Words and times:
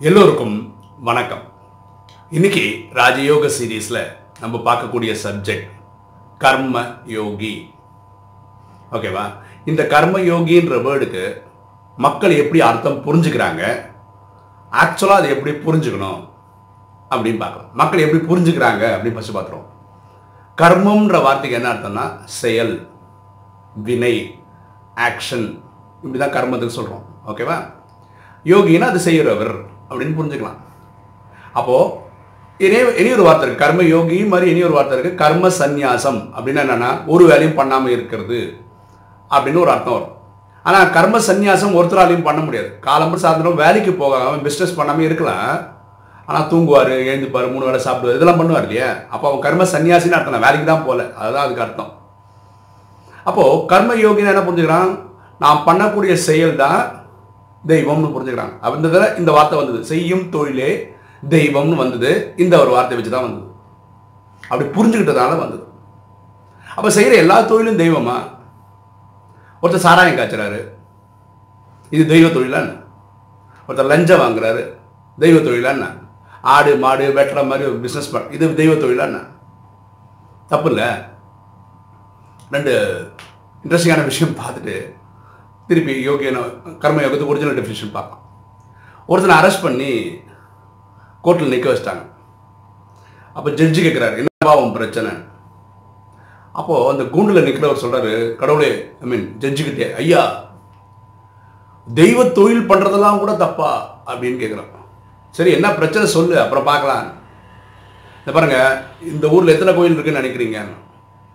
எல்லோருக்கும் 0.00 0.74
வணக்கம். 0.98 1.42
இன்னைக்கு 2.30 2.84
ராஜயோக 2.92 3.50
சீரீஸில் 3.58 4.06
நம்ம 4.40 4.56
பார்க்கக்கூடிய 4.58 5.16
சப்ஜெக்ட் 5.22 5.70
கர்ம 6.38 6.84
யோகி. 7.04 7.70
ஓகேவா 8.92 9.24
இந்த 9.64 9.86
கர்ம 9.86 10.18
யோகின்ற 10.18 10.76
வேர்டுக்கு 10.82 11.42
மக்கள் 11.96 12.30
எப்படி 12.30 12.60
அர்த்தம் 12.60 13.04
புரிஞ்சுக்கிறாங்க? 13.06 13.62
ஆக்சுவலாக 14.72 15.18
அதை 15.20 15.30
எப்படி 15.30 15.54
புரிஞ்சுக்கணும்? 15.56 16.28
அப்படின்னு 17.10 17.38
பார்க்கலாம். 17.38 17.70
மக்கள் 17.72 18.04
எப்படி 18.06 18.20
புரிஞ்சுக்கிறாங்க? 18.24 18.84
அப்படின்னு 18.94 19.18
ஃபஸ்ட்டு 19.18 19.36
பார்த்துருவோம். 19.38 19.68
கர்மம்ன்ற 20.58 21.22
வார்த்தைக்கு 21.22 21.60
என்ன 21.60 21.72
அர்த்தம்னா 21.72 22.24
செயல் 22.24 22.88
வினை 23.74 24.44
ஆக்ஷன் 24.94 25.62
இப்படி 26.02 26.18
தான் 26.18 26.36
கர்மத்துக்கு 26.36 26.78
சொல்கிறோம் 26.78 27.04
ஓகேவா 27.26 27.58
யோகின்னா 28.44 28.88
அது 28.92 28.98
செய்கிறவர். 28.98 29.76
அப்படின்னு 29.90 30.18
புரிஞ்சுக்கலாம். 30.18 30.58
அப்போது 31.58 32.06
இனி 32.66 32.78
இனி 33.00 33.08
ஒரு 33.16 33.24
வார்த்தை 33.26 33.44
இருக்குது 33.46 33.62
கர்ம 33.64 33.82
யோகி 33.94 34.16
மாதிரி 34.32 34.46
இனி 34.52 34.62
ஒரு 34.68 34.76
வார்த்தை 34.76 34.94
இருக்குது 34.96 35.18
கர்ம 35.22 35.50
சந்நியாசம் 35.60 36.20
அப்படின்னா 36.36 36.62
என்னென்னா 36.64 36.90
ஒரு 37.14 37.24
வேலையும் 37.30 37.58
பண்ணாமல் 37.58 37.94
இருக்கிறது 37.96 38.40
அப்படின்னு 39.30 39.62
ஒரு 39.64 39.72
அர்த்தம் 39.74 39.96
வரும். 39.96 40.14
ஆனால் 40.68 40.90
கர்ம 40.96 41.16
சந்நியாசம் 41.26 41.76
ஒருத்தராலையும் 41.78 42.26
பண்ண 42.28 42.40
முடியாது. 42.46 42.70
காலம்பர் 42.86 43.22
சாயந்தரம் 43.24 43.60
வேலைக்கு 43.64 43.92
போகாமல் 44.02 44.44
பிஸ்னஸ் 44.46 44.78
பண்ணாமல் 44.78 45.06
இருக்கலாம். 45.08 45.50
ஆனால் 46.28 46.48
தூங்குவார் 46.50 46.90
எழுந்துப்பார் 47.10 47.52
மூணு 47.52 47.66
வேலை 47.68 47.80
சாப்பிடுவார் 47.84 48.18
இதெல்லாம் 48.18 48.40
பண்ணுவார் 48.40 48.66
இல்லையா? 48.66 48.88
அப்போ 49.12 49.24
அவன் 49.28 49.44
கர்ம 49.46 49.66
சன்னியாசின்னு 49.74 50.18
அர்த்தம் 50.18 50.46
வேலைக்கு 50.46 50.66
தான் 50.70 50.84
போகல 50.88 51.06
அதுதான் 51.20 51.44
அதுக்கு 51.44 51.64
அர்த்தம். 51.66 51.92
அப்போது 53.28 53.62
கர்ம 53.72 53.94
யோகினா 54.04 54.32
என்ன 54.34 54.44
புரிஞ்சுக்கிறான்? 54.48 54.92
நான் 55.44 55.64
பண்ணக்கூடிய 55.68 56.14
செயல் 56.28 56.60
தான் 56.64 56.80
தெய்வம்னு 57.70 58.12
புரிஞ்சுக்கிறாங்க. 58.14 58.54
அப்படின்றத 58.62 59.18
இந்த 59.18 59.30
வார்த்தை 59.32 59.58
வந்தது. 59.58 59.84
செய்யும் 59.84 60.28
தொழிலே 60.28 60.70
தெய்வம்னு 61.28 61.74
வந்தது. 61.74 62.34
இந்த 62.36 62.60
ஒரு 62.60 62.70
வார்த்தை 62.70 62.96
வச்சு 62.96 63.12
தான் 63.12 63.26
வந்தது. 63.28 63.46
அப்படி 64.48 64.66
புரிஞ்சுக்கிட்டதால 64.68 65.38
வந்தது. 65.38 65.64
அப்போ 66.76 66.90
செய்கிற 66.90 67.16
எல்லா 67.16 67.40
தொழிலும் 67.40 67.78
தெய்வமா? 67.78 68.16
ஒருத்தர் 69.62 69.86
சாராயம் 69.86 70.18
காய்ச்சுறாரு. 70.18 70.60
இது 71.90 72.06
தெய்வ 72.06 72.26
தொழிலா 72.28 72.58
என்ன? 72.64 72.74
ஒருத்தர் 73.68 73.90
லஞ்சம் 73.92 74.20
வாங்குறாரு. 74.20 74.62
தெய்வ 75.18 75.38
தொழிலா 75.38 75.70
என்ன? 75.76 75.86
ஆடு 76.42 76.76
மாடு 76.76 77.06
வெட்டுற 77.16 77.46
மாதிரி 77.46 77.68
ஒரு 77.70 77.78
பிஸ்னஸ் 77.84 78.12
பண்ண 78.12 78.34
இது 78.34 78.54
தெய்வ 78.54 78.72
தொழிலா 78.74 79.06
என்ன? 79.10 79.20
தப்பு 80.48 80.68
இல்லை. 80.68 80.88
ரெண்டு 82.50 82.74
இன்ட்ரெஸ்டிங்கான 83.64 84.04
விஷயம் 84.04 84.36
பார்த்துட்டு 84.36 84.76
திருப்பி 85.68 85.94
யோகியன 86.08 86.42
கர்ம 86.82 87.02
யோகத்துக்கு 87.04 87.32
ஒரிஜினல் 87.32 87.58
டெஃபினிஷன் 87.58 87.94
பார்க்கலாம். 87.96 88.24
ஒருத்தனை 89.10 89.34
அரெஸ்ட் 89.40 89.64
பண்ணி 89.66 89.90
கோர்ட்டில் 91.24 91.52
நிற்க 91.54 91.68
வச்சிட்டாங்க. 91.70 92.04
அப்போ 93.36 93.48
ஜட்ஜி 93.58 93.80
கேட்குறாரு 93.84 94.16
என்னவா 94.22 94.54
உன் 94.62 94.76
பிரச்சனை? 94.78 95.12
அப்போது 96.58 96.88
அந்த 96.92 97.04
கூண்டில் 97.14 97.46
நிற்கிறவர் 97.46 97.82
சொல்கிறாரு 97.82 98.12
கடவுளே 98.40 98.70
ஐ 99.02 99.08
மீன் 99.10 99.26
ஜட்ஜுக்கிட்டே 99.42 99.88
ஐயா 100.02 100.22
தெய்வ 101.86 102.24
தொழில் 102.38 102.68
பண்ணுறதெல்லாம் 102.70 103.20
கூட 103.22 103.32
தப்பா? 103.44 103.70
அப்படின்னு 104.10 104.40
கேட்குறான் 104.40 104.74
சரி 105.36 105.50
என்ன 105.56 105.68
பிரச்சனை 105.78 106.04
சொல்லு 106.16 106.34
அப்புறம் 106.42 106.68
பார்க்கலாம். 106.72 107.06
இந்த 108.20 108.32
பாருங்க 108.36 108.58
இந்த 109.12 109.26
ஊரில் 109.34 109.54
எத்தனை 109.54 109.72
கோயில் 109.76 109.96
இருக்குன்னு 109.96 110.20
நினைக்கிறீங்க? 110.22 110.58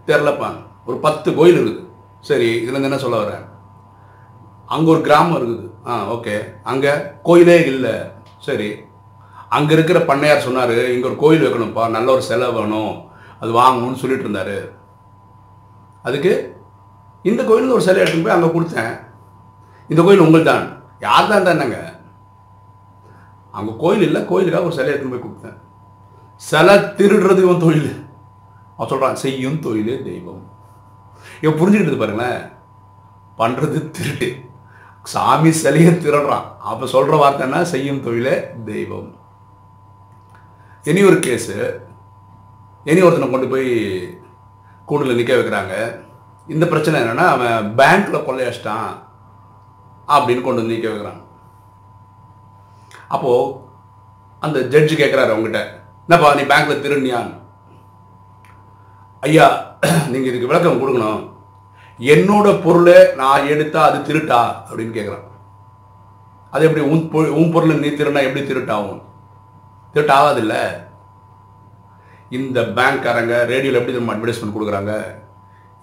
தெரிலப்பா 0.09 0.50
ஒரு 0.88 0.98
பத்து 1.06 1.30
கோயில் 1.39 1.58
இருக்குது. 1.59 1.81
சரி 2.30 2.50
இதுலேருந்து 2.64 2.89
என்ன 2.89 3.02
சொல்ல 3.04 3.17
வரேன் 3.23 3.44
அங்கே 4.73 4.89
ஒரு 4.93 5.02
கிராமம் 5.07 5.38
இருக்குது. 5.39 5.69
ஆ 5.88 5.93
ஓகே 6.16 6.35
அங்கே 6.71 6.91
கோயிலே 7.27 7.57
இல்லை. 7.71 7.95
சரி. 8.48 8.70
அங்கே 9.55 9.73
இருக்கிற 9.77 9.99
பண்ணையார் 10.09 10.45
சொன்னார் 10.45 10.71
இங்கே 10.93 11.09
ஒரு 11.09 11.17
கோயில் 11.23 11.43
வைக்கணும்ப்பா. 11.45 11.83
நல்ல 11.95 12.08
ஒரு 12.15 12.23
சிலை 12.30 12.48
வேணும். 12.58 12.93
அது 13.42 13.52
வாங்கணும்னு 13.61 14.02
சொல்லிட்டு 14.03 14.25
இருந்தார். 14.25 14.58
அதுக்கு 16.08 16.31
இந்த 17.31 17.42
கோயிலில் 17.49 17.75
ஒரு 17.75 17.86
சிலை 17.87 17.99
எடுத்துன்னு 18.03 18.25
போய் 18.27 18.37
அங்கே 18.37 18.49
கொடுத்தேன். 18.53 18.93
இந்த 19.92 20.02
கோயில் 20.05 20.25
உங்கள் 20.27 20.48
தான் 20.52 20.65
யார் 21.05 21.30
தான் 21.31 21.48
தானேங்க? 21.48 21.80
அங்கே 23.58 23.73
கோயில் 23.83 24.05
இல்லை 24.08 24.21
கோயிலுக்காக 24.31 24.69
ஒரு 24.69 24.77
சிலை 24.77 24.92
எடுத்துன்னு 24.92 25.15
போய் 25.15 25.25
கொடுத்தேன். 25.25 25.58
சிலை 26.48 26.75
திருடுறது 26.99 27.43
இவன் 27.45 27.64
தொழில். 27.65 27.92
அவன் 28.75 28.89
சொல்கிறான் 28.93 29.21
செய்யும் 29.25 29.61
தொழிலே 29.65 29.98
தெய்வம். 30.09 30.42
இவன் 31.43 31.59
புரிஞ்சுக்கிட்டு 31.59 32.02
பாருங்களேன். 32.02 32.42
பண்ணுறது 33.42 33.77
திருட்டு. 33.98 34.30
சாமி 35.11 35.52
சிலையை 35.61 35.91
திருடுறான் 35.93 36.45
அப்போ 36.69 36.86
சொல்கிற 36.93 37.15
வார்த்தைன்னா 37.21 37.59
செய்யும் 37.71 38.03
தொழிலே 38.05 38.36
தெய்வம். 38.69 39.09
இனி 40.89 41.02
ஒரு 41.09 41.17
கேஸு 41.25 41.58
இனி 42.91 43.02
ஒருத்தனை 43.05 43.27
கொண்டு 43.31 43.47
போய் 43.53 43.69
கூண்டில் 44.87 45.17
நிற்க 45.19 45.33
வைக்கிறாங்க. 45.37 45.73
இந்த 46.53 46.65
பிரச்சனை 46.71 46.95
என்னென்னா 47.02 47.25
அவன் 47.33 47.67
பேங்க்கில் 47.80 48.25
கொள்ளையடிச்சிட்டான் 48.27 48.89
அப்படின்னு 50.15 50.45
கொண்டு 50.45 50.61
வந்து 50.61 50.75
நிற்க 50.75 50.89
வைக்கிறான். 50.92 51.21
அப்போது 53.15 53.53
அந்த 54.45 54.59
ஜட்ஜு 54.73 54.95
கேட்குறாரு 55.02 55.33
அவங்ககிட்ட 55.33 55.61
என்னப்பா 56.05 56.30
நீ 56.39 56.45
பேங்க்கில் 56.53 56.83
திருநியான்னு 56.86 57.37
ஐயா 59.27 59.45
நீங்கள் 60.13 60.30
இதுக்கு 60.30 60.49
விளக்கம் 60.49 60.81
கொடுக்கணும். 60.81 61.21
என்னோட 61.99 62.48
பொருளை 62.64 62.98
நான் 63.15 63.49
எடுத்தா 63.54 63.81
அது 63.89 63.99
திருட்டா? 64.08 64.42
அப்படின்னு 64.70 64.95
கேட்குறான் 64.98 65.27
அது 66.54 66.65
எப்படி 66.67 66.83
உன் 66.93 67.04
உன் 67.39 67.52
பொருளை 67.54 67.76
நீ 67.80 67.89
திருடா 67.89 68.23
எப்படி 68.27 68.43
திருட்டாகும்? 68.45 69.02
திருட்டு 69.93 70.14
ஆகாதில்ல 70.17 70.55
இந்த 72.37 72.59
பேங்க்காரங்க 72.77 73.33
ரேடியோவில் 73.52 73.80
எப்படி 73.80 73.98
நம்ம 73.98 74.14
அட்வர்டைஸ்மெண்ட் 74.14 74.55
கொடுக்குறாங்க? 74.55 74.93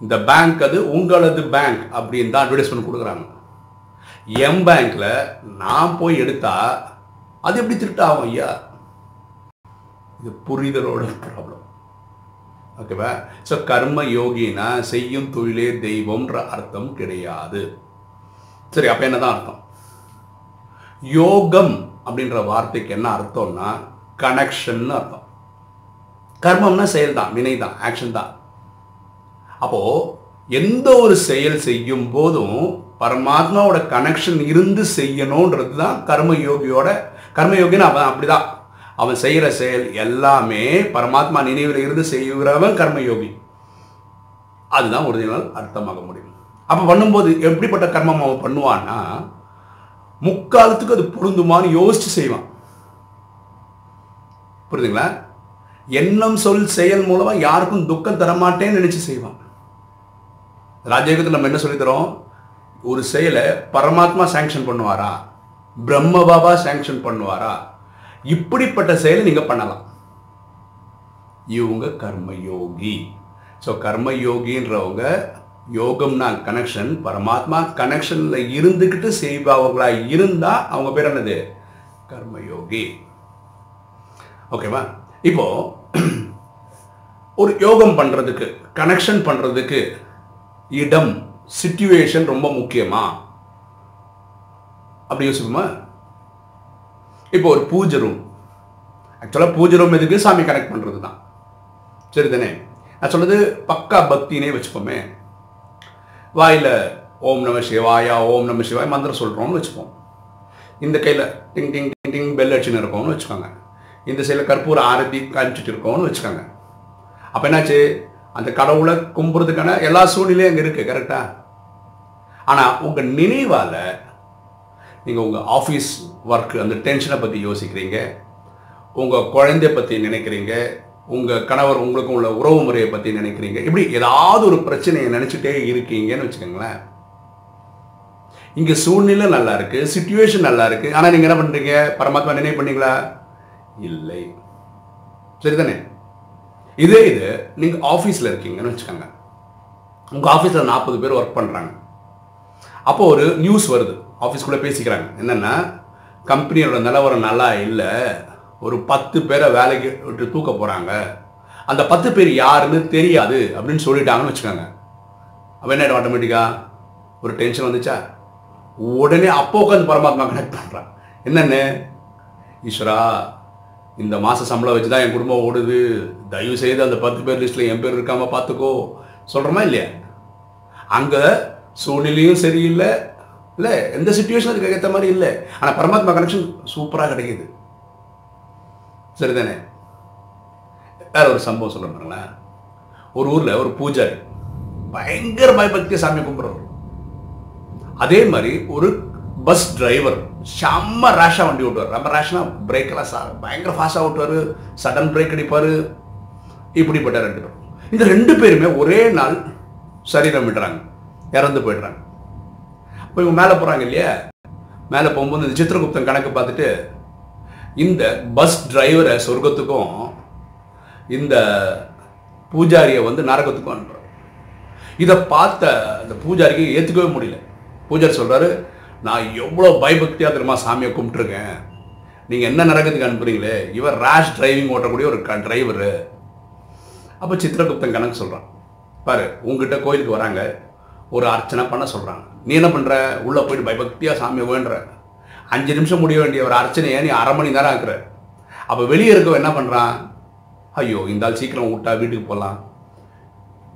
இந்த 0.01 0.15
பேங்க் 0.29 0.61
அது 0.67 0.77
உங்களது 0.97 1.41
பேங்க் 1.55 1.83
அப்படின்னு 1.99 2.33
தான் 2.33 2.45
அட்வர்டைஸ்மெண்ட் 2.45 2.87
கொடுக்குறாங்க. 2.87 3.25
எம் 4.47 4.61
பேங்க்கில் 4.67 5.09
நான் 5.61 5.97
போய் 5.99 6.21
எடுத்தா 6.23 6.55
அது 7.43 7.59
எப்படி 7.61 7.77
திருட்டாகும் 7.79 8.27
ஐயா? 8.29 8.49
இது 10.19 10.31
புரிதலோட 10.47 11.03
ப்ராப்ளம் 11.25 11.63
ஓகேவா 12.81 13.11
ஸோ 13.49 13.55
கர்ம 13.69 14.03
யோகினா 14.17 14.67
செய்யும் 14.91 15.31
தொழிலே 15.35 15.69
தெய்வம்ன்ற 15.85 16.35
அர்த்தம் 16.55 16.89
கிடையாது. 16.99 17.61
சரி 18.75 18.89
அப்போ 18.91 19.03
என்னதான் 19.07 19.33
அர்த்தம்? 19.35 19.59
யோகம் 21.17 21.73
அப்படின்ற 22.07 22.37
வார்த்தைக்கு 22.51 22.91
என்ன 22.97 23.07
அர்த்தம்னா 23.17 23.69
கனெக்ஷன் 24.23 24.85
அர்த்தம். 24.99 25.25
கர்மம்னா 26.43 26.85
செயல் 26.95 27.17
தான் 27.19 27.33
வினை 27.37 27.55
தான் 27.63 27.75
ஆக்ஷன் 27.87 28.15
தான் 28.19 28.31
அப்போ 29.63 29.81
எந்த 30.59 30.87
ஒரு 31.01 31.15
செயல் 31.29 31.59
செய்யும் 31.65 32.05
போதும் 32.15 32.55
பரமாத்மாவோட 33.01 33.77
கனெக்ஷன் 33.93 34.39
இருந்து 34.51 34.83
செய்யணுன்றது 34.97 35.75
தான் 35.83 35.99
கர்ம 36.09 36.31
யோகியோட 36.47 36.87
கர்ம 37.37 37.53
யோகின்னு 37.61 37.89
அவன் 37.89 38.09
அப்படிதான். 38.09 38.47
அவன் 39.01 39.21
செய்கிற 39.23 39.45
செயல் 39.59 39.85
எல்லாமே 40.03 40.63
பரமாத்மா 40.95 41.39
நினைவில் 41.49 41.83
இருந்து 41.83 42.03
செய்கிறவன் 42.13 42.77
கர்மயோகி. 42.81 43.29
அதுதான் 44.77 45.07
ஒரிஜினல் 45.09 45.45
அர்த்தமாக 45.59 45.99
முடியும். 46.07 46.35
அப்போ 46.69 46.83
பண்ணும்போது 46.89 47.29
எப்படிப்பட்ட 47.47 47.85
கர்மம் 47.95 48.23
அவன் 48.25 48.43
பண்ணுவான்னா 48.43 48.97
முக்காலத்துக்கு 50.25 50.95
அது 50.95 51.05
பொருந்துமான்னு 51.15 51.69
யோசிச்சு 51.77 52.09
செய்வான். 52.17 52.45
புரியுதுங்களா? 54.71 55.07
எண்ணம் 55.87 56.37
சொல் 56.43 56.67
செயல் 56.77 57.03
மூலமாக 57.05 57.43
யாருக்கும் 57.47 57.87
துக்கம் 57.91 58.19
தரமாட்டேன்னு 58.21 58.79
நினச்சி 58.79 59.01
செய்வான். 59.07 59.37
ராஜயோகத்தில் 60.91 61.35
நம்ம 61.35 61.49
என்ன 61.49 61.61
சொல்லித்தரோம்? 61.63 62.07
ஒரு 62.91 63.01
செயலை 63.13 63.43
பரமாத்மா 63.75 64.25
சேங்ஷன் 64.35 64.67
பண்ணுவாரா? 64.69 65.11
பிரம்ம 65.77 66.23
பாபா 66.29 66.53
சேங்ஷன் 66.67 67.03
பண்ணுவாரா? 67.09 67.53
இப்படிப்பட்ட 68.23 68.91
செயலை 69.03 69.21
நீங்கள் 69.27 69.49
பண்ணலாம். 69.51 69.83
இவங்க 71.59 71.85
கர்மயோகி. 72.03 72.95
ஸோ 73.65 73.71
கர்மயோகின்றவங்க 73.85 75.03
யோகம்னா 75.79 76.27
கனெக்ஷன் 76.47 76.91
பரமாத்மா 77.05 77.59
கனெக்ஷனில் 77.79 78.47
இருந்துக்கிட்டு 78.57 79.09
செய்பவங்களா 79.21 79.87
இருந்தால் 80.13 80.65
அவங்க 80.73 80.91
பேர் 80.95 81.09
என்னது? 81.11 81.37
கர்ம 82.11 82.39
யோகி 82.51 82.83
ஓகேவா 84.55 84.81
இப்போ 85.29 85.45
ஒரு 87.37 87.51
யோகம் 87.65 87.97
பண்ணுறதுக்கு 87.99 88.47
கனெக்ஷன் 88.79 89.21
பண்ணுறதுக்கு 89.27 89.79
இடம் 90.71 91.11
சிச்சுவேஷன் 91.61 92.25
ரொம்ப 92.31 92.47
முக்கியமா? 92.57 93.03
அப்படி 95.07 95.29
யோசிப்போமா? 95.29 95.65
இப்போ 97.35 97.47
ஒரு 97.53 97.61
பூஜை 97.71 97.97
ரூம் 98.03 98.19
ஆக்சுவலாக 99.21 99.53
பூஜை 99.57 99.75
ரூம் 99.79 99.95
எதுக்கு? 99.97 100.17
சாமி 100.25 100.43
கனெக்ட் 100.47 100.71
பண்ணுறது 100.71 100.99
தான் 101.05 101.17
சரி 102.15 102.29
தானே 102.33 102.49
நான் 102.99 103.11
சொன்னது 103.13 103.37
பக்கா 103.69 103.99
பக்தினே 104.11 104.49
வச்சுப்போமே. 104.55 104.97
வாயில் 106.35 106.73
ஓம் 107.29 107.43
நம 107.47 107.61
சிவாயா 107.69 108.15
ஓம் 108.31 108.49
நம 108.49 108.63
சிவாய் 108.69 108.93
மந்திரம் 108.93 109.19
சொல்கிறோம்னு 109.21 109.57
வச்சுப்போம். 109.57 109.89
இந்த 110.85 110.97
கையில் 111.05 111.25
டிங் 111.55 111.71
டிங் 111.73 111.89
டிங் 111.93 112.13
டிங் 112.15 112.31
பெல் 112.39 112.53
அடிச்சுன்னு 112.55 112.81
இருக்கோம்னு 112.83 113.13
வச்சுக்கோங்க. 113.13 113.49
இந்த 114.11 114.21
சைடில் 114.27 114.49
கற்பூர 114.51 114.79
ஆரத்தி 114.91 115.19
காமிச்சிட்டு 115.35 115.71
இருக்கோம்னு 115.73 116.07
வச்சுக்கோங்க. 116.07 116.43
அப்போ 117.33 117.45
என்னாச்சு? 117.49 117.79
அந்த 118.39 118.49
கடவுளை 118.59 118.93
கும்புறதுக்கான 119.17 119.71
எல்லா 119.87 120.01
சூழ்நிலையும் 120.13 120.51
அங்கே 120.51 120.63
இருக்குது 120.63 120.89
கரெக்டாக 120.89 121.37
ஆனால் 122.51 122.77
உங்கள் 122.87 123.11
நினைவால் 123.19 123.81
நீங்கள் 125.05 125.25
உங்கள் 125.25 125.47
ஆஃபீஸ் 125.57 125.89
ஒர்க்கு 126.29 126.57
அந்த 126.63 126.75
டென்ஷனை 126.85 127.17
பற்றி 127.21 127.39
யோசிக்கிறீங்க. 127.47 127.97
உங்கள் 128.93 129.29
குழந்தைய 129.35 129.69
பற்றி 129.75 129.95
நினைக்கிறீங்க. 130.07 130.53
உங்கள் 131.15 131.45
கணவர் 131.49 131.83
உங்களுக்கும் 131.83 132.17
உள்ள 132.17 132.29
உறவு 132.39 132.59
முறையை 132.65 132.89
பற்றி 132.89 133.11
நினைக்கிறீங்க. 133.19 133.59
இப்படி 133.67 133.83
ஏதாவது 133.99 134.43
ஒரு 134.49 134.57
பிரச்சனையை 134.67 135.07
நினச்சிட்டே 135.15 135.53
இருக்கீங்கன்னு 135.71 136.25
வச்சுக்கோங்களேன். 136.25 136.79
இங்கே 138.59 138.75
சூழ்நிலை 138.83 139.27
நல்லா 139.33 139.53
இருக்குது 139.57 139.89
சுச்சுவேஷன் 139.93 140.47
நல்லா 140.47 140.63
இருக்குது 140.69 140.93
ஆனால் 140.97 141.11
நீங்கள் 141.13 141.29
என்ன 141.29 141.37
பண்ணுறீங்க 141.41 141.73
பரமாத்மா 141.99 142.37
நினைவு 142.39 142.57
பண்ணீங்களா? 142.59 142.93
இல்லை. 143.89 144.21
சரிதானே? 145.43 145.75
இதே 146.77 146.99
இது 147.11 147.51
நீங்கள் 147.61 147.83
ஆஃபீஸில் 147.93 148.31
இருக்கீங்கன்னு 148.31 148.73
வச்சுக்கோங்க. 148.73 149.07
உங்கள் 150.11 150.33
ஆஃபீஸில் 150.35 150.69
நாற்பது 150.71 150.97
பேர் 150.99 151.17
ஒர்க் 151.19 151.37
பண்ணுறாங்க 151.37 151.71
அப்போ 152.83 153.03
ஒரு 153.13 153.25
நியூஸ் 153.45 153.65
வருது. 153.73 153.95
ஆஃபீஸ்க்குள்ளே 154.25 154.63
பேசிக்கிறாங்க. 154.63 155.07
என்னென்னா 155.21 155.53
கம்பெனியோட 156.29 156.79
நிலவரம் 156.87 157.25
நல்லா 157.27 157.47
இல்லை. 157.65 157.91
ஒரு 158.65 158.77
பத்து 158.91 159.17
பேரை 159.29 159.47
வேலைக்கு 159.57 159.89
விட்டு 160.07 160.25
தூக்க 160.33 160.51
போகிறாங்க 160.51 160.91
அந்த 161.71 161.81
பத்து 161.91 162.09
பேர் 162.15 162.29
யாருன்னு 162.43 162.79
தெரியாது 162.95 163.39
அப்படின்னு 163.57 163.85
சொல்லிட்டாங்கன்னு 163.85 164.31
வச்சுக்கோங்க. 164.31 164.65
அவன் 165.61 165.75
என்ன 165.75 165.97
ஆட்டோமேட்டிக்காக 165.97 166.59
ஒரு 167.23 167.33
டென்ஷன் 167.39 167.67
வந்துச்சா? 167.67 167.95
உடனே 169.01 169.29
அப்போ 169.41 169.57
உட்காந்து 169.63 169.91
பரமாத்மா 169.91 170.25
கனெக்ட் 170.31 170.57
பண்ணுறான் 170.57 170.89
என்னென்ன? 171.27 171.57
ஈஸ்வரா 172.69 172.97
இந்த 174.03 174.15
மாத 174.25 174.45
சம்பளம் 174.51 174.75
வச்சு 174.75 174.91
தான் 174.91 175.03
என் 175.05 175.15
குடும்பம் 175.15 175.43
ஓடுது. 175.47 175.79
தயவு 176.33 176.55
செய்து 176.63 176.85
அந்த 176.87 176.97
பத்து 177.05 177.21
பேர் 177.27 177.41
லிஸ்ட்டில் 177.43 177.69
என் 177.71 177.83
பேர் 177.83 177.97
இருக்காமல் 177.97 178.33
பார்த்துக்கோ 178.35 178.71
சொல்கிறோமா 179.33 179.63
இல்லையா? 179.67 179.87
அங்கே 180.97 181.23
சூழ்நிலையும் 181.83 182.41
சரியில்லை. 182.45 182.91
இல்லை 183.57 183.91
எந்த 183.91 184.11
சுச்சுவேஷன் 184.11 184.51
அதுக்கு 184.51 184.71
ஏற்ற 184.71 184.89
மாதிரி 184.89 185.11
இல்லை. 185.11 185.31
ஆனால் 185.59 185.77
பரமாத்மா 185.77 186.11
கனெக்ஷன் 186.17 186.45
சூப்பராக 186.75 187.15
கிடைக்குது. 187.15 187.45
சரிதானே? 189.19 189.55
வேற 191.13 191.29
ஒரு 191.29 191.39
சம்பவம் 191.39 191.73
சொல்ல 191.73 191.87
பாருங்களேன். 191.87 192.29
ஒரு 193.13 193.29
ஊரில் 193.29 193.59
ஒரு 193.61 193.69
பூஜாரி 193.79 194.17
பயங்கர 194.91 195.49
பயபக்திய 195.51 195.93
சாமி 195.93 196.19
கும்பிட்றவர். 196.19 196.67
அதே 197.95 198.25
மாதிரி 198.25 198.65
ஒரு 198.67 198.87
பஸ் 199.43 199.77
டிரைவர் 199.77 200.17
செம்ம 200.59 201.11
ரேஷாக 201.19 201.45
வண்டி 201.45 201.63
ஓட்டுவார். 201.63 201.93
ரொம்ப 201.95 202.09
ரேஷ்னா 202.09 202.41
பிரேக்கெல்லாம் 202.67 203.09
சா 203.11 203.19
பயங்கர 203.41 203.73
ஃபாஸ்ட்டாக 203.77 204.05
ஓட்டுவார். 204.07 204.37
சடன் 204.83 205.11
பிரேக் 205.13 205.35
அடிப்பார். 205.35 205.71
இப்படிப்பட்ட 206.73 207.19
ரெண்டு 207.19 207.39
பேரும் 207.39 207.59
இந்த 207.91 208.03
ரெண்டு 208.05 208.35
பேருமே 208.35 208.69
ஒரே 208.81 209.09
நாள் 209.09 209.35
சரீரம் 210.03 210.47
விடுறாங்க. 210.47 210.79
இறந்து 211.31 211.59
போயிடுறாங்க. 211.59 211.99
இப்போ 213.11 213.21
இவங்க 213.21 213.41
மேலே 213.41 213.53
போகிறாங்க 213.53 213.83
இல்லையா? 213.87 214.11
மேலே 214.89 215.09
போகும்போது 215.15 215.45
இந்த 215.45 215.57
சித்திரகுப்தன் 215.59 216.07
கணக்கு 216.09 216.29
பார்த்துட்டு 216.29 216.67
இந்த 217.75 218.03
பஸ் 218.37 218.55
டிரைவரை 218.73 219.15
சொர்க்கத்துக்கும் 219.25 219.91
இந்த 221.07 221.35
பூஜாரியை 222.51 223.01
வந்து 223.03 223.21
நரகத்துக்கும் 223.23 223.73
அனுப்புறாரு 223.75 223.99
இதை 224.97 225.15
பார்த்த 225.33 225.65
அந்த 226.01 226.13
பூஜாரிக்கு 226.23 226.65
ஏற்றுக்கவே 226.77 227.09
முடியல. 227.15 227.37
பூஜாரி 227.89 228.15
சொல்கிறாரு 228.19 228.49
நான் 229.01 229.25
எவ்வளோ 229.43 229.69
பயபக்தியாக 229.83 230.33
தெரியுமா 230.33 230.57
சாமியை 230.65 230.91
கும்பிட்டுருக்கேன். 230.93 231.53
நீங்கள் 232.29 232.49
என்ன 232.51 232.63
நரகத்துக்கு 232.63 233.07
அனுப்புறீங்களே? 233.07 233.55
இவர் 233.73 233.95
ரேஷ் 234.05 234.35
டிரைவிங் 234.37 234.73
ஓட்டக்கூடிய 234.75 235.05
ஒரு 235.11 235.21
க 235.21 235.37
டிரைவரு 235.47 235.91
அப்போ 237.19 237.33
சித்திரகுப்தன் 237.35 237.95
கணக்கு 237.97 238.21
சொல்கிறான் 238.23 238.45
பாரு 239.05 239.25
உங்ககிட்ட 239.43 239.77
கோயிலுக்கு 239.83 240.17
வராங்க 240.17 240.41
ஒரு 241.09 241.25
அர்ச்சனை 241.27 241.63
பண்ண 241.63 241.83
சொல்கிறாங்க 241.85 242.23
நீ 242.47 242.53
என்ன 242.59 242.69
பண்ணுற 242.75 242.93
உள்ளே 243.27 243.41
போயிட்டு 243.47 243.67
பயபக்தியாக 243.67 244.19
சாமியை 244.21 244.45
வேண்டுற 244.51 244.75
அஞ்சு 245.55 245.71
நிமிஷம் 245.77 246.01
முடிய 246.03 246.17
வேண்டிய 246.21 246.41
ஒரு 246.47 246.55
அர்ச்சனையை 246.59 246.99
நீ 247.05 247.09
அரை 247.19 247.31
மணி 247.37 247.55
நேரம் 247.55 247.71
ஆக்குற? 247.73 247.93
அப்போ 248.69 248.83
வெளியே 248.91 249.13
இருக்கவன் 249.13 249.41
என்ன 249.41 249.51
பண்ணுறான் 249.57 249.93
ஐயோ 250.81 250.99
இந்த 251.13 251.25
ஆள் 251.27 251.39
சீக்கிரம் 251.41 251.71
விட்டா 251.71 251.93
வீட்டுக்கு 252.01 252.29
போகலாம் 252.31 252.57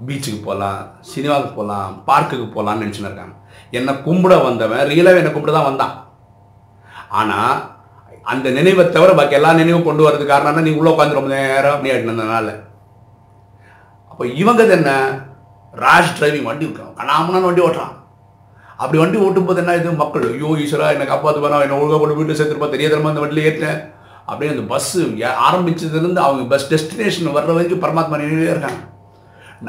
பீச்சுக்கு 0.07 0.39
போகலாம் 0.47 0.79
சினிமாவுக்கு 1.11 1.53
போகலாம் 1.59 1.91
பார்க்குக்கு 2.09 2.47
போகலான்னு 2.55 2.83
நினச்சின்னு 2.83 3.09
இருக்காங்க. 3.09 3.35
என்னை 3.77 3.93
கும்பிட 4.05 4.33
வந்தவன் 4.47 4.87
ரியலாகவே 4.91 5.21
என்னை 5.21 5.33
கும்பிட 5.33 5.53
தான் 5.57 5.69
வந்தான். 5.69 5.93
ஆனால் 7.19 7.55
அந்த 8.33 8.47
நினைவை 8.57 8.83
தவிர 8.95 9.11
பாக்கி 9.17 9.37
எல்லா 9.39 9.51
நினைவும் 9.59 9.87
கொண்டு 9.87 10.05
வரது 10.05 10.25
காரணம்னா 10.31 10.65
நீ 10.67 10.71
உள்ளே 10.79 10.91
உட்காந்து 10.93 11.17
ரொம்ப 11.19 11.31
நேரம் 11.35 11.75
அப்படி 11.75 11.93
ஆடினதுனால 11.95 12.47
அப்போ 14.11 14.25
இவங்க 14.41 14.63
என்ன? 14.79 14.91
ரேஷ் 15.83 16.15
டிரைவிங் 16.17 16.49
வண்டி 16.49 16.67
இருக்கான் 16.67 16.95
கண்ணாமனான்னு 16.99 17.49
வண்டி 17.49 17.63
ஓட்டுறான். 17.67 17.93
அப்படி 18.79 18.97
வண்டி 19.01 19.17
ஓட்டும் 19.25 19.47
போது 19.49 19.59
என்ன 19.61 19.75
இது 19.79 19.91
மக்கள் 20.03 20.25
ஐயோ 20.31 20.49
ஈஸ்வரா 20.63 20.87
என்னை 20.93 21.05
காப்பாற்று 21.11 21.43
வேணாம் 21.43 21.63
என்னை 21.65 21.77
ஒழுங்காக 21.79 21.99
கொண்டு 22.01 22.17
வீட்டு 22.17 22.37
சேர்த்துருப்பா 22.39 22.69
தெரிய 22.73 22.87
தரமா 22.89 23.11
இந்த 23.13 23.23
வண்டியில் 23.23 23.47
ஏற்றேன் 23.49 23.79
அப்படியே 24.29 24.51
அந்த 24.53 24.63
பஸ்ஸு 24.73 25.01
ஆரம்பிச்சதுலேருந்து 25.47 26.21
அவங்க 26.25 26.43
பஸ் 26.53 26.67
டெஸ்டினேஷன் 26.73 27.35
வர்ற 27.37 27.51
வரைக்கும் 27.57 27.83
பரமாத்மா 27.85 28.19
நினைவே 28.23 28.49
இருக்காங்க. 28.53 28.81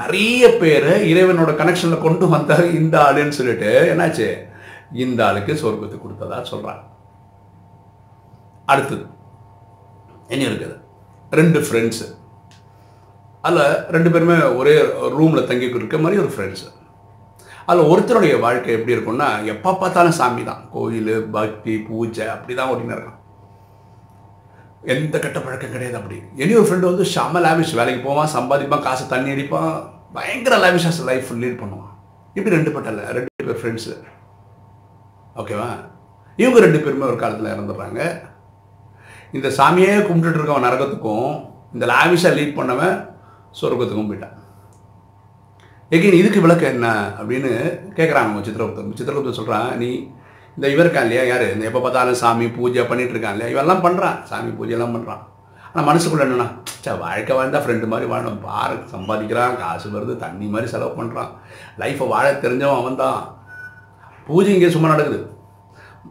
நிறைய 0.00 0.42
பேர் 0.60 0.88
இறைவனோட 1.12 1.50
கனெக்ஷனில் 1.60 2.04
கொண்டு 2.06 2.26
வந்த 2.28 2.54
இந்த 2.80 2.94
ஆளுன்னு 3.06 3.38
சொல்லிட்டு. 3.38 3.70
என்னாச்சு? 3.92 4.28
இந்த 5.04 5.20
ஆளுக்கு 5.26 5.52
சொர்க்கத்தை 5.62 5.98
கொடுத்ததா 6.00 6.38
சொல்கிறாங்க 6.52 6.82
அடுத்தது 8.72 9.04
என்ன 10.32 10.44
இருக்குது? 10.50 10.76
ரெண்டு 11.40 11.58
ஃப்ரெண்ட்ஸு 11.66 12.06
அதில் 13.46 13.66
ரெண்டு 13.94 14.10
பேருமே 14.14 14.36
ஒரே 14.60 14.74
ரூமில் 15.18 15.48
தங்கி 15.50 15.70
இருக்க 15.80 15.98
மாதிரி 16.04 16.20
ஒரு 16.22 16.32
ஃப்ரெண்ட்ஸு 16.34 16.66
அதில் 17.70 17.88
ஒருத்தருடைய 17.92 18.34
வாழ்க்கை 18.44 18.72
எப்படி 18.76 18.94
இருக்கும்னா 18.96 19.28
எப்போ 19.52 19.70
பார்த்தாலும் 19.80 20.18
சாமி 20.18 20.42
தான். 20.50 20.60
கோயில் 20.74 21.14
பக்தி 21.36 21.74
பூஜை 21.86 22.26
அப்படி 22.34 22.54
தான் 22.58 22.70
ஓட்டின்னு 22.72 22.96
இருக்கான். 22.96 23.20
எந்த 24.94 25.16
கெட்ட 25.24 25.38
பழக்கம் 25.44 25.74
கிடையாது 25.74 25.98
அப்படி. 26.00 26.16
இனி 26.42 26.52
ஒரு 26.58 26.66
ஃப்ரெண்டு 26.68 26.90
வந்து 26.90 27.04
செம 27.14 27.40
லாவிஷ் 27.46 27.74
வேலைக்கு 27.78 28.02
போவான் 28.08 28.32
சம்பாதிப்பான் 28.36 28.84
காசு 28.86 29.06
தண்ணி 29.14 29.32
அடிப்பான் 29.34 29.72
பயங்கர 30.18 30.56
லாவிஷாஸ் 30.64 31.00
லைஃப் 31.10 31.32
லீட் 31.42 31.60
பண்ணுவான். 31.62 31.92
இப்படி 32.36 32.56
ரெண்டு 32.56 32.74
பட்டல 32.76 33.08
ரெண்டு 33.18 33.46
பேர் 33.48 33.60
ஃப்ரெண்ட்ஸு 33.62 33.96
ஓகேவா 35.42 35.68
இவங்க 36.38 36.58
ரெண்டு 36.66 36.78
பேருமே 36.84 37.10
ஒரு 37.10 37.18
காலத்தில் 37.24 37.52
இறந்துடுறாங்க. 37.54 38.00
இந்த 39.36 39.48
சாமியே 39.58 39.92
கும்பிட்டுட்டு 40.08 40.38
இருக்கவன் 40.40 40.66
நரகத்துக்கும் 40.68 41.30
இந்த 41.74 41.84
லாவிஷாக 41.92 42.36
லீட் 42.38 42.58
பண்ணவன் 42.58 42.96
சொர்க்கத்துக்கும் 43.60 44.10
போயிட்டான். 44.10 44.36
எகைன் 45.94 46.16
இதுக்கு 46.20 46.40
விளக்கு 46.44 46.64
என்ன? 46.70 46.86
அப்படின்னு 47.18 47.50
கேட்குறாங்க 47.96 48.40
சித்திரகுப்தன் 48.46 48.96
சித்திரகுப்தன் 48.98 49.36
சொல்கிறான் 49.38 49.68
நீ 49.82 49.88
இந்த 50.56 50.66
இவர் 50.72 50.84
இருக்கான் 50.86 51.06
இல்லையா? 51.06 51.24
யார்? 51.28 51.44
இந்த 51.54 51.64
எப்போ 51.68 51.80
பார்த்தாலும் 51.84 52.18
சாமி 52.20 52.46
பூஜை 52.56 52.84
பண்ணிகிட்டு 52.90 53.14
இருக்கான் 53.14 53.34
இல்லையா? 53.36 53.50
இவெல்லாம் 53.54 53.82
பண்ணுறான் 53.84 54.16
சாமி 54.30 54.50
பூஜையெல்லாம் 54.58 54.94
பண்ணுறான் 54.96 55.22
ஆனால் 55.68 55.86
மனசுக்குள்ள 55.88 56.24
என்னென்னா 56.26 56.48
சே 56.84 56.92
வாழ்க்கை 57.04 57.34
வாழ்ந்தால் 57.38 57.64
ஃப்ரெண்டு 57.64 57.86
மாதிரி 57.92 58.06
வாழணும். 58.12 58.42
பாரு 58.48 58.76
சம்பாதிக்கிறான் 58.94 59.56
காசு 59.62 59.86
வருது 59.96 60.14
தண்ணி 60.24 60.46
மாதிரி 60.54 60.70
செலவு 60.74 60.92
பண்ணுறான் 60.98 61.32
லைஃப்பை 61.82 62.06
வாழ 62.12 62.26
தெரிஞ்சவன் 62.44 62.80
அவன் 62.82 63.00
தான் 63.04 63.18
பூஜை 64.28 64.52
இங்கே 64.56 64.70
சும்மா 64.76 64.94
நடக்குது. 64.94 65.18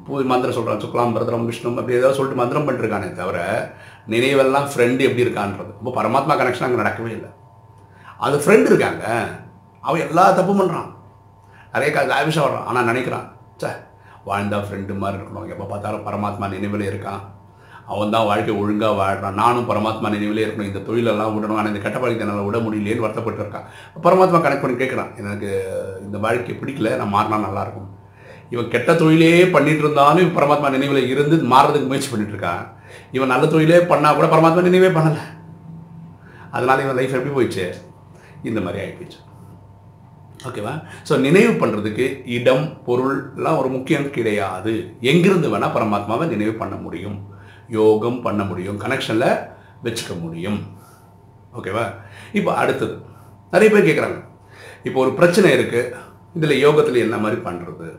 பூஜை 0.08 0.26
மந்திரம் 0.34 0.58
சொல்கிறான் 0.58 0.84
சுக்லாம் 0.84 1.16
பரதரம் 1.16 1.48
விஷ்ணு 1.52 1.80
அப்படி 1.82 1.98
ஏதாவது 2.02 2.18
சொல்லிட்டு 2.18 2.42
மந்திரம் 2.42 2.68
பண்ணிருக்கானே 2.68 3.10
தவிர 3.22 3.40
நினைவெல்லாம் 4.14 4.70
ஃப்ரெண்டு 4.74 5.08
எப்படி 5.08 5.26
இருக்கான்றது? 5.26 5.74
இப்போ 5.80 5.94
பரமாத்மா 6.00 6.36
கனெக்ஷன் 6.42 6.68
அங்கே 6.68 6.82
நடக்கவே 6.84 7.12
இல்லை. 7.18 7.32
அது 8.28 8.38
ஃப்ரெண்டு 8.44 8.70
இருக்காங்க. 8.72 9.06
அவன் 9.88 10.04
எல்லா 10.08 10.26
தப்பும் 10.40 10.60
பண்ணுறான் 10.62 10.90
நிறைய 11.76 11.90
கா 11.94 12.02
லாவிஷாக 12.12 12.46
வர்றான். 12.46 12.68
ஆனால் 12.70 12.88
நினைக்கிறான் 12.90 13.26
சே 13.62 13.70
வாழ்ந்தா 14.28 14.60
ஃப்ரெண்டு 14.68 14.94
மாதிரி 15.02 15.18
இருக்கணும். 15.20 15.48
எப்போ 15.54 15.66
பார்த்தாலும் 15.72 16.06
பரமாத்மா 16.06 16.46
நினைவில் 16.54 16.90
இருக்கான். 16.92 17.24
அவன் 17.94 18.14
தான் 18.14 18.28
வாழ்க்கை 18.30 18.54
ஒழுங்காக 18.62 18.94
வாழ்கிறான் 19.00 19.36
நானும் 19.42 19.68
பரமாத்மா 19.72 20.08
நினைவிலே 20.14 20.44
இருக்கணும். 20.46 20.70
இந்த 20.70 20.80
தொழிலெல்லாம் 20.88 21.34
விடணும். 21.36 21.58
ஆனால் 21.60 21.72
இந்த 21.72 21.82
கெட்ட 21.84 21.98
பழக்கத்தை 22.00 22.26
என்னால் 22.26 22.48
விட 22.48 22.60
முடியலேன்னு 22.66 23.04
வருத்தப்பட்டு 23.06 23.42
இருக்கான்? 23.44 23.68
பரமாத்மா 24.06 24.40
கனெக்ட் 24.46 24.64
பண்ணி 24.64 24.78
கேட்குறான் 24.80 25.12
எனக்கு 25.22 25.50
இந்த 26.06 26.18
வாழ்க்கையை 26.26 26.56
பிடிக்கல. 26.62 26.96
நான் 27.02 27.14
மாறினா 27.16 27.40
நல்லாயிருக்கும் 27.48 27.92
இவன் 28.54 28.72
கெட்ட 28.74 28.92
தொழிலே 29.02 29.30
பண்ணிட்டு 29.58 29.84
இருந்தாலும் 29.86 30.24
இவன் 30.24 30.38
பரமாத்மா 30.40 30.68
நினைவில் 30.78 31.10
இருந்து 31.14 31.38
மாறுறதுக்கு 31.54 31.92
முயற்சி 31.92 32.12
பண்ணிட்டு 32.14 32.36
இருக்கான். 32.36 32.64
இவன் 33.18 33.32
நல்ல 33.34 33.46
தொழிலே 33.54 33.80
பண்ணால் 33.92 34.18
கூட 34.20 34.28
பரமாத்மா 34.34 34.68
நினைவே 34.70 34.92
பண்ணலை. 34.98 35.24
அதனால் 36.56 36.84
இவன் 36.86 37.00
லைஃப் 37.02 37.16
எப்படி 37.20 37.36
போயிடுச்சு? 37.38 37.68
இந்த 38.50 38.60
மாதிரி 38.66 38.82
ஆகி 38.84 38.94
போயிடுச்சு 38.98 39.22
ஓகேவா 40.48 40.74
ஸோ 41.08 41.14
நினைவு 41.26 41.52
பண்ணுறதுக்கு 41.62 42.06
இடம் 42.38 42.66
பொருள்லாம் 42.88 43.60
ஒரு 43.62 43.70
முக்கியம் 43.76 44.10
கிடையாது. 44.16 44.74
எங்கிருந்து 45.12 45.52
வேணால் 45.54 45.76
பரமாத்மாவை 45.78 46.26
நினைவு 46.34 46.54
பண்ண 46.62 46.76
முடியும். 46.86 47.18
யோகம் 47.78 48.20
பண்ண 48.26 48.42
முடியும். 48.50 48.80
கனெக்ஷனில் 48.84 49.30
வச்சுக்க 49.86 50.14
முடியும். 50.24 50.60
ஓகேவா 51.60 51.86
இப்போ 52.40 52.52
அடுத்தது. 52.62 52.96
நிறைய 53.54 53.70
பேர் 53.74 53.88
கேட்குறாங்க 53.90 54.20
இப்போ 54.88 54.98
ஒரு 55.06 55.12
பிரச்சனை 55.20 55.50
இருக்குது 55.58 55.92
இதில் 56.38 56.62
யோகத்தில் 56.66 57.04
என்ன 57.06 57.18
மாதிரி 57.24 57.40
பண்ணுறது 57.48 57.90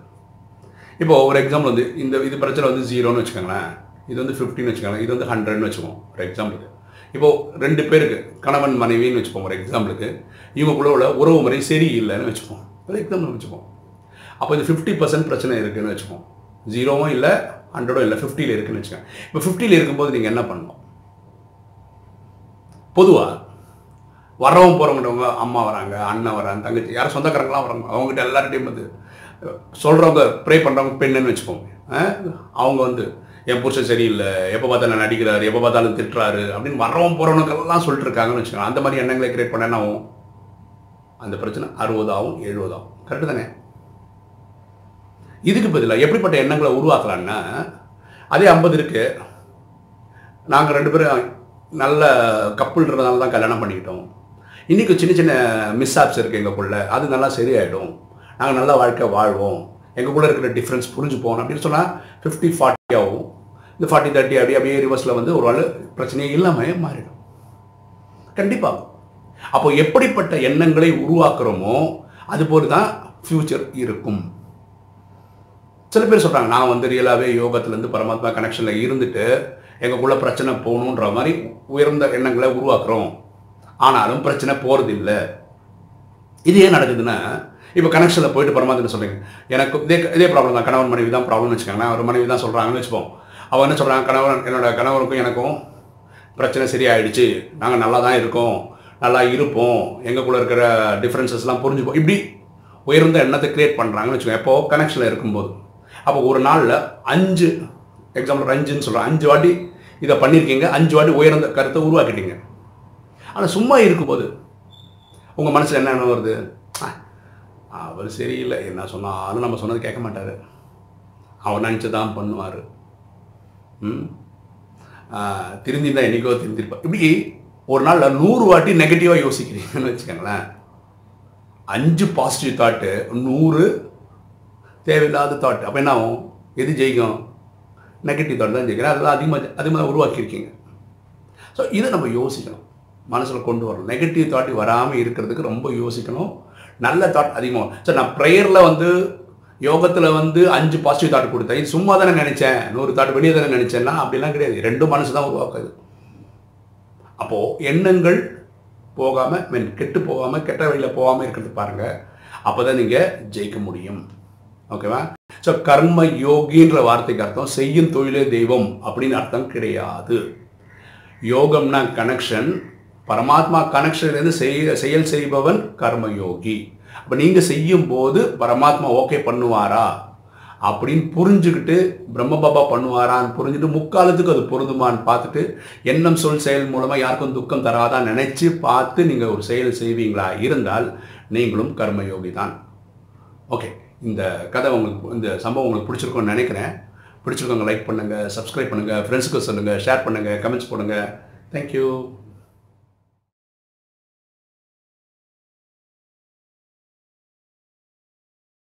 இப்போ 1.02 1.14
ஒரு 1.28 1.36
எக்ஸாம்பிள் 1.42 1.70
வந்து 1.72 1.84
இந்த 2.02 2.16
இது 2.28 2.36
பிரச்சனை 2.44 2.66
வந்து 2.70 2.84
ஜீரோன்னு 2.90 3.20
வச்சுக்கோங்களேன். 3.22 3.70
இது 4.10 4.18
வந்து 4.22 4.36
ஃபிஃப்டின்னு 4.38 4.70
வச்சுக்கோங்களேன். 4.70 5.04
இது 5.04 5.14
வந்து 5.14 5.30
ஹண்ட்ரட்னு 5.32 5.68
வச்சுக்கோம் 5.68 5.98
ஒரு 6.12 6.22
எக்ஸாம்பிளுக்கு 6.28 6.68
இப்போது 7.14 7.60
ரெண்டு 7.64 7.82
பேருக்கு 7.90 8.18
கணவன் 8.46 8.74
மனைவின்னு 8.82 9.20
வச்சுப்போம் 9.20 9.46
ஒரு 9.48 9.56
எக்ஸாம்பிளுக்கு 9.58 10.08
இவங்களுக்குள்ள 10.60 10.94
உள்ள 10.96 11.08
உறவு 11.22 11.38
முறை 11.44 11.58
சரியில்லைன்னு 11.70 12.28
வச்சுப்போம். 12.30 12.62
ஒரு 12.88 12.96
எக்ஸாம்பிள் 13.02 13.34
வச்சுப்போம். 13.34 13.64
அப்போ 14.40 14.52
இது 14.56 14.66
ஃபிஃப்டி 14.68 14.92
பர்சன்ட் 15.02 15.28
பிரச்சனை 15.30 15.58
இருக்குன்னு 15.62 15.92
வச்சுப்போம். 15.92 16.24
ஜீரோவும் 16.74 17.14
இல்லை 17.16 17.32
ஹண்ட்ரடும் 17.76 18.04
இல்லை 18.06 18.18
ஃபிஃப்டியில் 18.20 18.54
இருக்குன்னு 18.56 18.80
வச்சுக்கோங்க. 18.80 19.08
இப்போ 19.28 19.40
ஃபிஃப்டியில் 19.46 19.76
இருக்கும்போது 19.78 20.14
நீங்கள் 20.14 20.32
என்ன 20.32 20.42
பண்ணணும்? 20.50 20.80
பொதுவாக 22.98 23.32
வரவங்க 24.44 24.76
போகிறவங்க 24.80 25.26
அம்மா 25.44 25.60
வராங்க 25.66 25.94
அண்ணன் 26.10 26.36
வராங்க 26.38 26.60
தங்கச்சி 26.66 26.96
யாரும் 26.96 27.14
சொந்தக்காரங்களாம் 27.14 27.66
வராங்க. 27.66 27.86
அவங்ககிட்ட 27.92 28.22
எல்லார்ட்டையும் 28.28 28.68
வந்து 28.70 28.84
சொல்கிறவங்க 29.82 30.22
ப்ரே 30.46 30.56
பண்ணுறவங்க 30.64 30.94
பெண்ணுன்னு 31.02 31.30
வச்சுக்கோங்க. 31.30 31.66
அவங்க 32.62 32.80
வந்து 32.88 33.04
என் 33.50 33.60
புருஷன் 33.62 33.88
சரியில்லை 33.90 34.30
எப்போ 34.54 34.66
பார்த்தாலும் 34.70 35.02
நடிக்கிறாரு 35.02 35.44
எப்போ 35.48 35.60
பார்த்தாலும் 35.64 35.96
திட்டுறாரு 35.98 36.42
அப்படின்னு 36.54 36.82
வரவன் 36.84 37.18
போகிறவனுக்கெல்லாம் 37.18 37.84
சொல்லிட்டு 37.84 38.06
இருக்காங்கன்னு 38.08 38.40
வச்சுக்கோங்க. 38.40 38.70
அந்த 38.70 38.80
மாதிரி 38.84 39.00
எண்ணங்களை 39.02 39.28
கிரியேட் 39.32 39.52
பண்ண 39.52 39.76
ஆகும்? 39.80 40.00
அந்த 41.24 41.34
பிரச்சனை 41.42 41.66
அறுபதாகும் 41.82 42.40
எழுபதாகும் 42.48 42.90
கரெக்டு 43.08 43.28
தானே? 43.30 43.44
இதுக்கு 45.50 45.68
பதிலாக 45.76 46.04
எப்படிப்பட்ட 46.04 46.36
எண்ணங்களை 46.42 46.70
உருவாக்கலான்னா 46.78 47.38
அதே 48.34 48.46
ஐம்பது 48.54 48.76
இருக்கு. 48.78 49.04
நாங்கள் 50.54 50.76
ரெண்டு 50.78 50.92
பேரும் 50.94 51.30
நல்ல 51.82 52.10
கப்புள்ன்றதுனால 52.58 53.22
தான் 53.22 53.34
கல்யாணம் 53.36 53.62
பண்ணிக்கிட்டோம். 53.62 54.04
இன்றைக்கி 54.72 54.94
சின்ன 55.02 55.14
சின்ன 55.20 55.32
மிஸ்ஆப்ஸ் 55.80 56.20
இருக்குது 56.20 56.40
எங்களுக்குள்ள 56.40 56.76
அது 56.96 57.14
நல்லா 57.14 57.30
சரியாயிடும். 57.38 57.90
நாங்கள் 58.38 58.58
நல்ல 58.60 58.72
வாழ்க்கை 58.82 59.08
வாழ்வோம். 59.16 59.62
எங்களுக்குள்ள 59.96 60.28
இருக்கிற 60.28 60.48
டிஃப்ரென்ஸ் 60.58 60.92
புரிஞ்சுப்போம் 60.96 61.40
அப்படின்னு 61.42 61.66
சொன்னால் 61.66 61.90
ஃபிஃப்டி 62.22 62.48
ஃபார்ட்டி 62.58 62.96
ஆகும். 63.02 63.26
இந்த 63.76 63.86
ஃபார்ட்டி 63.90 64.10
தேர்ட்டி 64.16 64.36
அப்படி 64.40 64.56
அப்படியே 64.58 64.76
ரிவர்ஸில் 64.84 65.16
வந்து 65.18 65.32
ஒரு 65.38 65.46
ஆள் 65.50 65.62
பிரச்சனையே 65.96 66.28
இல்லாமல் 66.36 66.82
மாறிடும். 66.84 67.18
கண்டிப்பாக 68.38 68.84
அப்போ 69.56 69.68
எப்படிப்பட்ட 69.82 70.34
எண்ணங்களை 70.48 70.88
உருவாக்குறோமோ 71.04 71.76
அது 72.34 72.44
போல 72.50 72.68
தான் 72.76 72.88
ஃப்யூச்சர் 73.26 73.64
இருக்கும். 73.82 74.22
சில 75.92 76.04
பேர் 76.10 76.24
சொல்கிறாங்க 76.24 76.50
நான் 76.54 76.72
வந்து 76.72 76.86
ரியலாகவே 76.92 77.28
யோகத்துலேருந்து 77.40 77.92
பரமாத்மா 77.94 78.30
கனெக்ஷனில் 78.38 78.80
இருந்துட்டு 78.84 79.24
எங்களுக்குள்ள 79.82 80.16
பிரச்சனை 80.24 80.52
போகணுன்ற 80.66 81.06
மாதிரி 81.16 81.32
உயர்ந்த 81.74 82.06
எண்ணங்களை 82.18 82.48
உருவாக்குறோம். 82.58 83.08
ஆனாலும் 83.86 84.24
பிரச்சனை 84.26 84.52
போகிறது 84.64 84.92
இல்லை 84.98 85.18
இது 86.46 86.58
ஏன் 86.64 86.76
நடக்குதுன்னா 86.76 87.16
இப்போ 87.78 87.88
கனெக்ஷனில் 87.94 88.34
போயிட்டு 88.34 88.56
பரமாத்மா 88.56 88.92
சொல்கிறீங்க 88.94 89.16
எனக்கு 89.54 89.78
இதே 89.86 89.96
இதே 90.16 90.26
ப்ராப்ளம் 90.32 90.56
தான். 90.56 90.66
கணவன் 90.68 90.92
மனைவி 90.92 91.10
தான் 91.14 91.26
ப்ராப்ளம்னு 91.28 91.54
வச்சுக்கோங்களேன் 91.54 91.94
ஒரு 91.94 92.04
மனைவி 92.08 92.26
தான் 92.32 92.42
சொல்கிறாங்கன்னு 92.44 92.80
வச்சுப்போம். 92.80 93.08
அவன் 93.56 93.66
என்ன 93.66 93.78
சொல்கிறாங்க 93.80 94.06
கணவன் 94.10 94.46
என்னோட 94.48 94.70
கணவருக்கும் 94.78 95.22
எனக்கும் 95.24 95.54
பிரச்சனை 96.38 96.64
சரியாயிடுச்சு. 96.72 97.26
நாங்கள் 97.60 97.82
நல்லா 97.82 97.98
தான் 98.06 98.18
இருக்கோம். 98.20 98.56
நல்லா 99.04 99.20
இருப்போம். 99.34 99.80
எங்களுக்குள்ள 100.06 100.40
இருக்கிற 100.40 100.64
டிஃப்ரென்சஸ்லாம் 101.04 101.62
புரிஞ்சுப்போம். 101.62 101.98
இப்படி 102.00 102.16
உயர்ந்த 102.90 103.18
எண்ணத்தை 103.26 103.48
கிரியேட் 103.54 103.78
பண்ணுறாங்கன்னு 103.78 104.16
வச்சுக்கோங்க. 104.16 104.40
எப்போ 104.40 104.52
கனெக்ஷனில் 104.72 105.08
இருக்கும்போது. 105.10 105.50
அப்போ 106.06 106.18
ஒரு 106.30 106.40
நாளில் 106.48 106.76
அஞ்சு 107.12 107.48
எக்ஸாம்பிள் 108.20 108.52
அஞ்சுன்னு 108.54 108.86
சொல்கிறேன் 108.86 109.08
அஞ்சு 109.10 109.26
வாட்டி 109.30 109.50
இதை 110.04 110.14
பண்ணியிருக்கீங்க 110.22 110.66
அஞ்சு 110.76 110.94
வாட்டி 110.96 111.12
உயர்ந்த 111.20 111.48
கருத்தை 111.56 111.80
உருவாக்கிட்டீங்க. 111.86 112.34
ஆனால் 113.34 113.54
சும்மா 113.56 113.78
இருக்கும்போது 113.86 114.26
உங்கள் 115.38 115.56
மனசில் 115.56 115.80
என்ன 115.80 116.06
வருது? 116.12 116.34
அவர் 117.84 118.08
சரியில்லை. 118.18 118.58
என்ன 118.70 118.86
சொன்னாலும் 118.92 119.44
நம்ம 119.44 119.58
சொன்னது 119.62 119.84
கேட்க 119.86 120.00
மாட்டார். 120.04 120.32
அவர் 121.46 121.64
நினச்சி 121.66 121.88
தான் 121.96 122.16
பண்ணுவார். 122.18 122.60
திருந்திருந்தா 125.64 126.04
என்றைக்கோ 126.06 126.36
திருந்திருப்பா. 126.42 126.78
இப்படி 126.86 127.08
ஒரு 127.72 127.82
நாளில் 127.86 128.16
நூறு 128.22 128.44
வாட்டி 128.50 128.72
நெகட்டிவாக 128.82 129.22
யோசிக்கிறீங்கன்னு 129.24 129.90
வச்சுக்கோங்களேன். 129.90 130.44
அஞ்சு 131.74 132.06
பாசிட்டிவ் 132.18 132.58
தாட்டு 132.60 132.90
நூறு 133.26 133.64
தேவையில்லாத 134.88 135.38
தாட் 135.44 135.66
அப்போ 135.68 135.78
என்ன 135.82 135.94
ஆகும்? 135.96 136.18
எது 136.62 136.72
ஜெயிக்கும்? 136.80 137.16
நெகட்டிவ் 138.08 138.38
தாட் 138.40 138.56
தான் 138.56 138.68
ஜெயிக்கிறேன் 138.68 138.92
அதெல்லாம் 138.94 139.16
அதிகமாக 139.16 139.50
அதிகமாக 139.60 139.90
உருவாக்கியிருக்கீங்க. 139.92 140.48
ஸோ 141.56 141.62
இதை 141.78 141.88
நம்ம 141.94 142.08
யோசிக்கணும். 142.18 142.64
மனசில் 143.14 143.46
கொண்டு 143.48 143.64
வரணும். 143.68 143.90
நெகட்டிவ் 143.92 144.32
தாட் 144.34 144.50
வராமல் 144.60 145.00
இருக்கிறதுக்கு 145.02 145.48
ரொம்ப 145.50 145.66
யோசிக்கணும். 145.82 146.32
நல்ல 146.86 147.02
தாட் 147.16 147.36
அதிகமாக 147.38 147.68
ஸோ 147.86 147.90
நான் 147.98 148.12
ப்ரேயரில் 148.18 148.66
வந்து 148.68 148.88
யோகத்தில் 149.60 150.14
வந்து 150.18 150.40
அஞ்சு 150.56 150.78
பாசிட்டிவ் 150.86 151.12
தாட் 151.12 151.32
கொடுத்தேன். 151.34 151.58
இது 151.60 151.74
சும்மா 151.74 151.92
தானே 152.00 152.12
நினச்சேன். 152.22 152.58
நூறு 152.74 152.92
தாட் 152.96 153.14
வெளியே 153.16 153.32
தானே 153.36 153.50
நினச்சேன்னா 153.56 153.94
அப்படிலாம் 154.02 154.34
கிடையாது. 154.34 154.56
ரெண்டும் 154.68 154.92
மனசு 154.94 155.14
தான் 155.16 155.28
உருவாக்குது 155.30 155.70
அப்போது 157.22 157.64
எண்ணங்கள் 157.70 158.18
போகாமல் 158.98 159.46
மீன் 159.52 159.70
கெட்டு 159.78 159.98
போகாமல் 160.10 160.44
கெட்ட 160.48 160.62
வழியில் 160.68 160.96
போகாமல் 160.98 161.24
இருக்கிறது 161.24 161.50
பாருங்கள் 161.60 161.96
அப்போ 162.48 162.60
தான் 162.66 162.78
நீங்கள் 162.80 163.10
ஜெயிக்க 163.34 163.58
முடியும். 163.68 164.02
ஓகேவா 164.74 165.00
ஸோ 165.46 165.52
கர்ம 165.68 166.04
யோகின்ற 166.26 166.78
வார்த்தைக்கு 166.86 167.24
அர்த்தம் 167.24 167.54
செய்யும் 167.58 167.92
தொழிலே 167.96 168.22
தெய்வம் 168.36 168.68
அப்படின்னு 168.86 169.18
அர்த்தம் 169.20 169.50
கிடையாது. 169.54 170.16
யோகம்னா 171.32 171.80
கனெக்ஷன் 171.98 172.50
பரமாத்மா 173.08 173.60
கனெக்ஷன்லேருந்து 173.74 174.36
செய்ய 174.42 174.74
செயல் 174.84 175.10
செய்பவன் 175.12 175.60
கர்மயோகி 175.82 176.56
இப்போ 177.06 177.16
நீங்கள் 177.22 177.44
செய்யும் 177.48 177.84
போது 177.90 178.20
பரமாத்மா 178.40 178.86
ஓகே 179.00 179.18
பண்ணுவாரா? 179.26 179.86
அப்படின்னு 180.68 181.04
புரிஞ்சுக்கிட்டு 181.16 181.76
பிரம்ம 182.14 182.34
பாபா 182.44 182.62
பண்ணுவாரான்னு 182.70 183.28
புரிஞ்சுட்டு 183.36 183.68
முக்காலத்துக்கு 183.74 184.32
அது 184.34 184.42
பொருந்துமான்னு 184.52 185.00
பார்த்துட்டு 185.08 185.42
எண்ணம் 185.92 186.18
சொல் 186.22 186.42
செயல் 186.46 186.66
மூலமாக 186.72 187.02
யாருக்கும் 187.02 187.36
துக்கம் 187.36 187.64
தராதான் 187.66 188.08
நினைச்சு 188.10 188.46
பார்த்து 188.64 189.06
நீங்கள் 189.10 189.32
ஒரு 189.34 189.42
செயல் 189.50 189.78
செய்வீங்களா? 189.80 190.26
இருந்தால் 190.46 190.88
நீங்களும் 191.36 191.72
கர்மயோகி 191.80 192.32
தான். 192.40 192.52
ஓகே 193.56 193.70
இந்த 194.08 194.22
கதை 194.56 194.70
உங்களுக்கு 194.78 195.14
இந்த 195.18 195.30
சம்பவம் 195.44 195.68
உங்களுக்கு 195.68 195.90
பிடிச்சிருக்கும்னு 195.90 196.34
நினைக்கிறேன். 196.34 196.72
பிடிச்சிருக்கவங்க 197.24 197.68
லைக் 197.70 197.88
பண்ணுங்கள் 197.88 198.28
சப்ஸ்கிரைப் 198.38 198.72
பண்ணுங்கள் 198.72 199.04
ஃப்ரெண்ட்ஸுக்கு 199.06 199.46
சொல்லுங்கள் 199.50 199.82
ஷேர் 199.86 200.06
பண்ணுங்கள் 200.08 200.40
கமெண்ட்ஸ் 200.46 200.72
போடுங்க. 200.72 200.96
தேங்க்யூ 201.54 201.86